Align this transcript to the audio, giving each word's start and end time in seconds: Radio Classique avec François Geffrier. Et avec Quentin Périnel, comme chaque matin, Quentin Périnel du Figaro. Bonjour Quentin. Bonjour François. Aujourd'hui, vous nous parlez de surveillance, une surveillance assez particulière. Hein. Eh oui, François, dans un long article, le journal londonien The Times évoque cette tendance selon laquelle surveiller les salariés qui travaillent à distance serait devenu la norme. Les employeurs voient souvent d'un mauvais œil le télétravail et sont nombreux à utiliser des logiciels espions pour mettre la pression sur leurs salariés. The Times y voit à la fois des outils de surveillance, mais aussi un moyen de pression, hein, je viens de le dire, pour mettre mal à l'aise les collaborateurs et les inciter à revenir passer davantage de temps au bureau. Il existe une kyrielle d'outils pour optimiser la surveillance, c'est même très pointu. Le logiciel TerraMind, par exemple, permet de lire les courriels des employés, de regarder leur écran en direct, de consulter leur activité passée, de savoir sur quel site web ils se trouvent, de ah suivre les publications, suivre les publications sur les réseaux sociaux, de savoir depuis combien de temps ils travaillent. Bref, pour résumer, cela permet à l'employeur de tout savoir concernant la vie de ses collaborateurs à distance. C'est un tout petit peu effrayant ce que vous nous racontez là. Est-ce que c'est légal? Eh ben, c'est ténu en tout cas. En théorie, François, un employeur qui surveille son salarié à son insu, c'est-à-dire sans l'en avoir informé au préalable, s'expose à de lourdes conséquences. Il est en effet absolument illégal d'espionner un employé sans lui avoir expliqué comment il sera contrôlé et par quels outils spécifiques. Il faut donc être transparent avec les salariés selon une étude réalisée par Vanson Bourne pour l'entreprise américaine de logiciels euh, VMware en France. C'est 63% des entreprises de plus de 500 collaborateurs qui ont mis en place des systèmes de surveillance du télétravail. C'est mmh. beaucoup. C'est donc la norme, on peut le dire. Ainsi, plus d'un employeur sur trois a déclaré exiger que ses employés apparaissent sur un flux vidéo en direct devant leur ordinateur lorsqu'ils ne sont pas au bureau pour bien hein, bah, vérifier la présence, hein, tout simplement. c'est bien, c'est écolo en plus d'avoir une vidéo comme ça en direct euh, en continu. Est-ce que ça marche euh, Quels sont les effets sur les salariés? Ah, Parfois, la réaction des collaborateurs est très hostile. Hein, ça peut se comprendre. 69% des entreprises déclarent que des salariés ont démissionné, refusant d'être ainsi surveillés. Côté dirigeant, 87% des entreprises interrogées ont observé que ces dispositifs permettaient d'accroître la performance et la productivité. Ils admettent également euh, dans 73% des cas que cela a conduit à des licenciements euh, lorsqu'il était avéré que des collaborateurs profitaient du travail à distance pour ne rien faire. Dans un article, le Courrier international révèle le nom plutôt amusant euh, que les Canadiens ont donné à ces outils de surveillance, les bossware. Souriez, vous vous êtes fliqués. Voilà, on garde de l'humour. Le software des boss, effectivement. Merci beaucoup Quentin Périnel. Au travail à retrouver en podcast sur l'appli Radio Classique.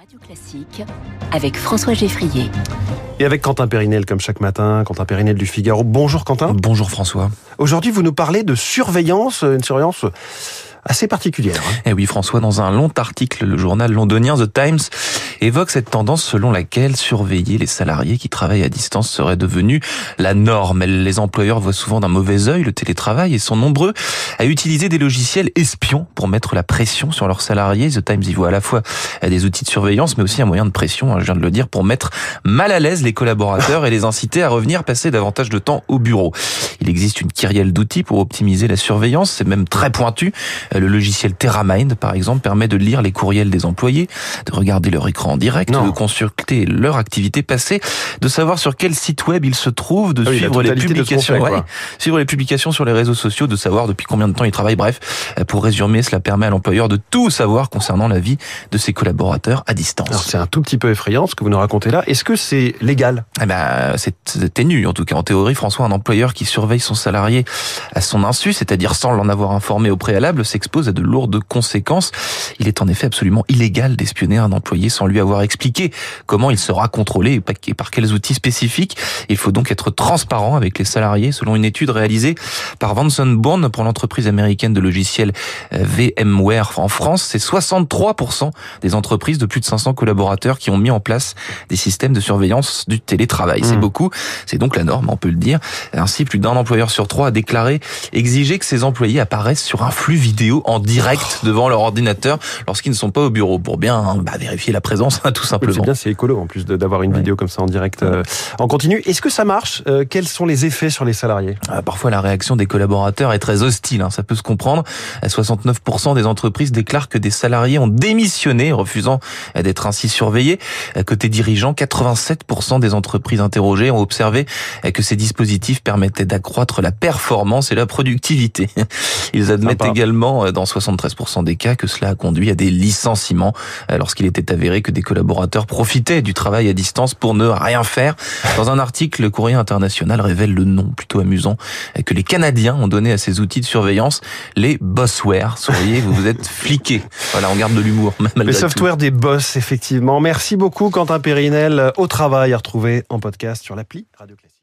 Radio 0.00 0.18
Classique 0.18 0.82
avec 1.30 1.58
François 1.58 1.92
Geffrier. 1.92 2.50
Et 3.18 3.26
avec 3.26 3.42
Quentin 3.42 3.68
Périnel, 3.68 4.06
comme 4.06 4.18
chaque 4.18 4.40
matin, 4.40 4.82
Quentin 4.86 5.04
Périnel 5.04 5.36
du 5.36 5.44
Figaro. 5.44 5.84
Bonjour 5.84 6.24
Quentin. 6.24 6.54
Bonjour 6.54 6.90
François. 6.90 7.30
Aujourd'hui, 7.58 7.90
vous 7.90 8.02
nous 8.02 8.14
parlez 8.14 8.42
de 8.42 8.54
surveillance, 8.54 9.42
une 9.42 9.62
surveillance 9.62 10.06
assez 10.86 11.06
particulière. 11.06 11.60
Hein. 11.68 11.82
Eh 11.84 11.92
oui, 11.92 12.06
François, 12.06 12.40
dans 12.40 12.62
un 12.62 12.70
long 12.70 12.90
article, 12.96 13.44
le 13.44 13.58
journal 13.58 13.92
londonien 13.92 14.38
The 14.38 14.50
Times 14.50 14.78
évoque 15.40 15.70
cette 15.70 15.90
tendance 15.90 16.22
selon 16.22 16.50
laquelle 16.50 16.96
surveiller 16.96 17.58
les 17.58 17.66
salariés 17.66 18.18
qui 18.18 18.28
travaillent 18.28 18.62
à 18.62 18.68
distance 18.68 19.10
serait 19.10 19.36
devenu 19.36 19.80
la 20.18 20.34
norme. 20.34 20.84
Les 20.84 21.18
employeurs 21.18 21.60
voient 21.60 21.72
souvent 21.72 22.00
d'un 22.00 22.08
mauvais 22.08 22.48
œil 22.48 22.62
le 22.62 22.72
télétravail 22.72 23.34
et 23.34 23.38
sont 23.38 23.56
nombreux 23.56 23.94
à 24.38 24.44
utiliser 24.44 24.88
des 24.88 24.98
logiciels 24.98 25.50
espions 25.54 26.06
pour 26.14 26.28
mettre 26.28 26.54
la 26.54 26.62
pression 26.62 27.12
sur 27.12 27.26
leurs 27.26 27.40
salariés. 27.40 27.90
The 27.90 28.04
Times 28.04 28.22
y 28.22 28.32
voit 28.32 28.48
à 28.48 28.50
la 28.50 28.60
fois 28.60 28.82
des 29.22 29.44
outils 29.44 29.64
de 29.64 29.70
surveillance, 29.70 30.18
mais 30.18 30.24
aussi 30.24 30.42
un 30.42 30.46
moyen 30.46 30.66
de 30.66 30.70
pression, 30.70 31.12
hein, 31.12 31.20
je 31.20 31.24
viens 31.24 31.36
de 31.36 31.40
le 31.40 31.50
dire, 31.50 31.68
pour 31.68 31.84
mettre 31.84 32.10
mal 32.44 32.72
à 32.72 32.80
l'aise 32.80 33.02
les 33.02 33.12
collaborateurs 33.12 33.86
et 33.86 33.90
les 33.90 34.04
inciter 34.04 34.42
à 34.42 34.48
revenir 34.48 34.84
passer 34.84 35.10
davantage 35.10 35.48
de 35.48 35.58
temps 35.58 35.82
au 35.88 35.98
bureau. 35.98 36.32
Il 36.80 36.88
existe 36.88 37.20
une 37.20 37.32
kyrielle 37.32 37.72
d'outils 37.72 38.02
pour 38.02 38.18
optimiser 38.18 38.68
la 38.68 38.76
surveillance, 38.76 39.30
c'est 39.30 39.46
même 39.46 39.66
très 39.66 39.90
pointu. 39.90 40.32
Le 40.74 40.86
logiciel 40.86 41.34
TerraMind, 41.34 41.94
par 41.94 42.14
exemple, 42.14 42.40
permet 42.40 42.68
de 42.68 42.76
lire 42.76 43.02
les 43.02 43.12
courriels 43.12 43.50
des 43.50 43.64
employés, 43.64 44.08
de 44.46 44.52
regarder 44.52 44.90
leur 44.90 45.08
écran 45.08 45.29
en 45.30 45.36
direct, 45.36 45.70
de 45.70 45.90
consulter 45.90 46.66
leur 46.66 46.96
activité 46.96 47.42
passée, 47.42 47.80
de 48.20 48.28
savoir 48.28 48.58
sur 48.58 48.76
quel 48.76 48.94
site 48.94 49.26
web 49.26 49.44
ils 49.44 49.54
se 49.54 49.70
trouvent, 49.70 50.14
de 50.14 50.24
ah 50.26 50.30
suivre 50.30 50.62
les 50.62 50.74
publications, 50.74 51.62
suivre 51.98 52.18
les 52.18 52.24
publications 52.24 52.72
sur 52.72 52.84
les 52.84 52.92
réseaux 52.92 53.14
sociaux, 53.14 53.46
de 53.46 53.56
savoir 53.56 53.86
depuis 53.86 54.06
combien 54.06 54.28
de 54.28 54.34
temps 54.34 54.44
ils 54.44 54.50
travaillent. 54.50 54.76
Bref, 54.76 55.34
pour 55.48 55.64
résumer, 55.64 56.02
cela 56.02 56.20
permet 56.20 56.46
à 56.46 56.50
l'employeur 56.50 56.88
de 56.88 56.98
tout 57.10 57.30
savoir 57.30 57.70
concernant 57.70 58.08
la 58.08 58.18
vie 58.18 58.38
de 58.70 58.78
ses 58.78 58.92
collaborateurs 58.92 59.62
à 59.66 59.74
distance. 59.74 60.26
C'est 60.26 60.38
un 60.38 60.46
tout 60.46 60.62
petit 60.62 60.78
peu 60.78 60.90
effrayant 60.90 61.26
ce 61.26 61.34
que 61.34 61.44
vous 61.44 61.50
nous 61.50 61.58
racontez 61.58 61.90
là. 61.90 62.02
Est-ce 62.06 62.24
que 62.24 62.36
c'est 62.36 62.74
légal? 62.80 63.24
Eh 63.40 63.46
ben, 63.46 63.94
c'est 63.96 64.14
ténu 64.52 64.86
en 64.86 64.92
tout 64.92 65.04
cas. 65.04 65.16
En 65.16 65.22
théorie, 65.22 65.54
François, 65.54 65.86
un 65.86 65.92
employeur 65.92 66.34
qui 66.34 66.44
surveille 66.44 66.80
son 66.80 66.94
salarié 66.94 67.44
à 67.94 68.00
son 68.00 68.24
insu, 68.24 68.52
c'est-à-dire 68.52 68.94
sans 68.94 69.12
l'en 69.12 69.28
avoir 69.28 69.52
informé 69.52 69.90
au 69.90 69.96
préalable, 69.96 70.44
s'expose 70.44 70.88
à 70.88 70.92
de 70.92 71.02
lourdes 71.02 71.40
conséquences. 71.44 72.10
Il 72.58 72.68
est 72.68 72.82
en 72.82 72.88
effet 72.88 73.06
absolument 73.06 73.44
illégal 73.48 73.96
d'espionner 73.96 74.38
un 74.38 74.52
employé 74.52 74.88
sans 74.88 75.06
lui 75.06 75.19
avoir 75.20 75.42
expliqué 75.42 75.92
comment 76.26 76.50
il 76.50 76.58
sera 76.58 76.88
contrôlé 76.88 77.40
et 77.66 77.74
par 77.74 77.90
quels 77.90 78.12
outils 78.12 78.34
spécifiques. 78.34 78.96
Il 79.28 79.36
faut 79.36 79.52
donc 79.52 79.70
être 79.70 79.90
transparent 79.90 80.56
avec 80.56 80.78
les 80.78 80.84
salariés 80.84 81.32
selon 81.32 81.56
une 81.56 81.64
étude 81.64 81.90
réalisée 81.90 82.34
par 82.80 82.94
Vanson 82.94 83.26
Bourne 83.26 83.68
pour 83.68 83.84
l'entreprise 83.84 84.26
américaine 84.26 84.72
de 84.72 84.80
logiciels 84.80 85.32
euh, 85.72 85.84
VMware 85.84 86.72
en 86.78 86.88
France. 86.88 87.22
C'est 87.22 87.38
63% 87.38 88.50
des 88.80 88.96
entreprises 88.96 89.38
de 89.38 89.46
plus 89.46 89.60
de 89.60 89.66
500 89.66 89.94
collaborateurs 89.94 90.58
qui 90.58 90.70
ont 90.70 90.78
mis 90.78 90.90
en 90.90 90.98
place 90.98 91.36
des 91.68 91.76
systèmes 91.76 92.12
de 92.12 92.20
surveillance 92.20 92.86
du 92.88 92.98
télétravail. 93.00 93.60
C'est 93.62 93.76
mmh. 93.76 93.80
beaucoup. 93.80 94.10
C'est 94.46 94.58
donc 94.58 94.76
la 94.76 94.82
norme, 94.82 95.08
on 95.10 95.16
peut 95.16 95.28
le 95.28 95.36
dire. 95.36 95.60
Ainsi, 95.92 96.24
plus 96.24 96.40
d'un 96.40 96.50
employeur 96.50 96.90
sur 96.90 97.06
trois 97.06 97.28
a 97.28 97.30
déclaré 97.30 97.80
exiger 98.12 98.58
que 98.58 98.64
ses 98.64 98.82
employés 98.82 99.20
apparaissent 99.20 99.62
sur 99.62 99.82
un 99.82 99.90
flux 99.90 100.16
vidéo 100.16 100.62
en 100.64 100.80
direct 100.80 101.40
devant 101.44 101.68
leur 101.68 101.80
ordinateur 101.80 102.38
lorsqu'ils 102.66 102.90
ne 102.90 102.96
sont 102.96 103.10
pas 103.10 103.20
au 103.20 103.30
bureau 103.30 103.58
pour 103.58 103.76
bien 103.76 103.96
hein, 103.96 104.16
bah, 104.16 104.32
vérifier 104.38 104.72
la 104.72 104.80
présence, 104.80 105.20
hein, 105.24 105.32
tout 105.32 105.44
simplement. 105.44 105.74
c'est 105.74 105.82
bien, 105.82 105.94
c'est 105.94 106.10
écolo 106.10 106.38
en 106.38 106.46
plus 106.46 106.64
d'avoir 106.64 107.02
une 107.02 107.12
vidéo 107.12 107.36
comme 107.36 107.48
ça 107.48 107.62
en 107.62 107.66
direct 107.66 108.02
euh, 108.02 108.22
en 108.58 108.66
continu. 108.68 109.02
Est-ce 109.04 109.20
que 109.20 109.30
ça 109.30 109.44
marche 109.44 109.82
euh, 109.86 110.04
Quels 110.08 110.26
sont 110.26 110.46
les 110.46 110.64
effets 110.64 110.90
sur 110.90 111.04
les 111.04 111.12
salariés? 111.12 111.56
Ah, 111.68 111.82
Parfois, 111.82 112.10
la 112.10 112.20
réaction 112.20 112.56
des 112.56 112.66
collaborateurs 112.70 113.32
est 113.32 113.38
très 113.38 113.62
hostile. 113.62 114.02
Hein, 114.02 114.10
ça 114.10 114.22
peut 114.22 114.34
se 114.34 114.42
comprendre. 114.42 114.84
69% 115.22 116.14
des 116.14 116.26
entreprises 116.26 116.72
déclarent 116.72 117.08
que 117.08 117.18
des 117.18 117.30
salariés 117.30 117.78
ont 117.78 117.88
démissionné, 117.88 118.72
refusant 118.72 119.20
d'être 119.54 119.86
ainsi 119.86 120.08
surveillés. 120.08 120.58
Côté 121.06 121.28
dirigeant, 121.28 121.72
87% 121.72 122.80
des 122.80 122.94
entreprises 122.94 123.40
interrogées 123.40 123.90
ont 123.90 124.00
observé 124.00 124.46
que 124.94 125.02
ces 125.02 125.16
dispositifs 125.16 125.82
permettaient 125.82 126.24
d'accroître 126.24 126.80
la 126.80 126.92
performance 126.92 127.72
et 127.72 127.74
la 127.74 127.86
productivité. 127.86 128.70
Ils 129.34 129.52
admettent 129.52 129.84
également 129.84 130.46
euh, 130.46 130.52
dans 130.52 130.64
73% 130.64 131.44
des 131.44 131.56
cas 131.56 131.74
que 131.74 131.86
cela 131.86 132.10
a 132.10 132.14
conduit 132.14 132.50
à 132.50 132.54
des 132.54 132.70
licenciements 132.70 133.52
euh, 133.90 133.98
lorsqu'il 133.98 134.26
était 134.26 134.52
avéré 134.52 134.82
que 134.82 134.90
des 134.90 135.02
collaborateurs 135.02 135.66
profitaient 135.66 136.22
du 136.22 136.34
travail 136.34 136.68
à 136.68 136.72
distance 136.72 137.14
pour 137.14 137.34
ne 137.34 137.46
rien 137.46 137.82
faire. 137.82 138.16
Dans 138.56 138.70
un 138.70 138.78
article, 138.78 139.22
le 139.22 139.30
Courrier 139.30 139.56
international 139.56 140.20
révèle 140.20 140.54
le 140.54 140.64
nom 140.64 140.92
plutôt 140.96 141.20
amusant 141.20 141.56
euh, 141.98 142.02
que 142.02 142.14
les 142.14 142.22
Canadiens 142.22 142.59
ont 142.68 142.88
donné 142.88 143.12
à 143.12 143.18
ces 143.18 143.40
outils 143.40 143.60
de 143.60 143.64
surveillance, 143.64 144.20
les 144.56 144.78
bossware. 144.80 145.56
Souriez, 145.58 146.00
vous 146.00 146.12
vous 146.12 146.26
êtes 146.26 146.46
fliqués. 146.46 147.02
Voilà, 147.32 147.50
on 147.50 147.56
garde 147.56 147.74
de 147.74 147.80
l'humour. 147.80 148.14
Le 148.36 148.52
software 148.52 148.96
des 148.96 149.10
boss, 149.10 149.56
effectivement. 149.56 150.20
Merci 150.20 150.56
beaucoup 150.56 150.90
Quentin 150.90 151.20
Périnel. 151.20 151.92
Au 151.96 152.06
travail 152.06 152.52
à 152.52 152.56
retrouver 152.58 153.04
en 153.08 153.20
podcast 153.20 153.62
sur 153.62 153.76
l'appli 153.76 154.06
Radio 154.18 154.36
Classique. 154.36 154.59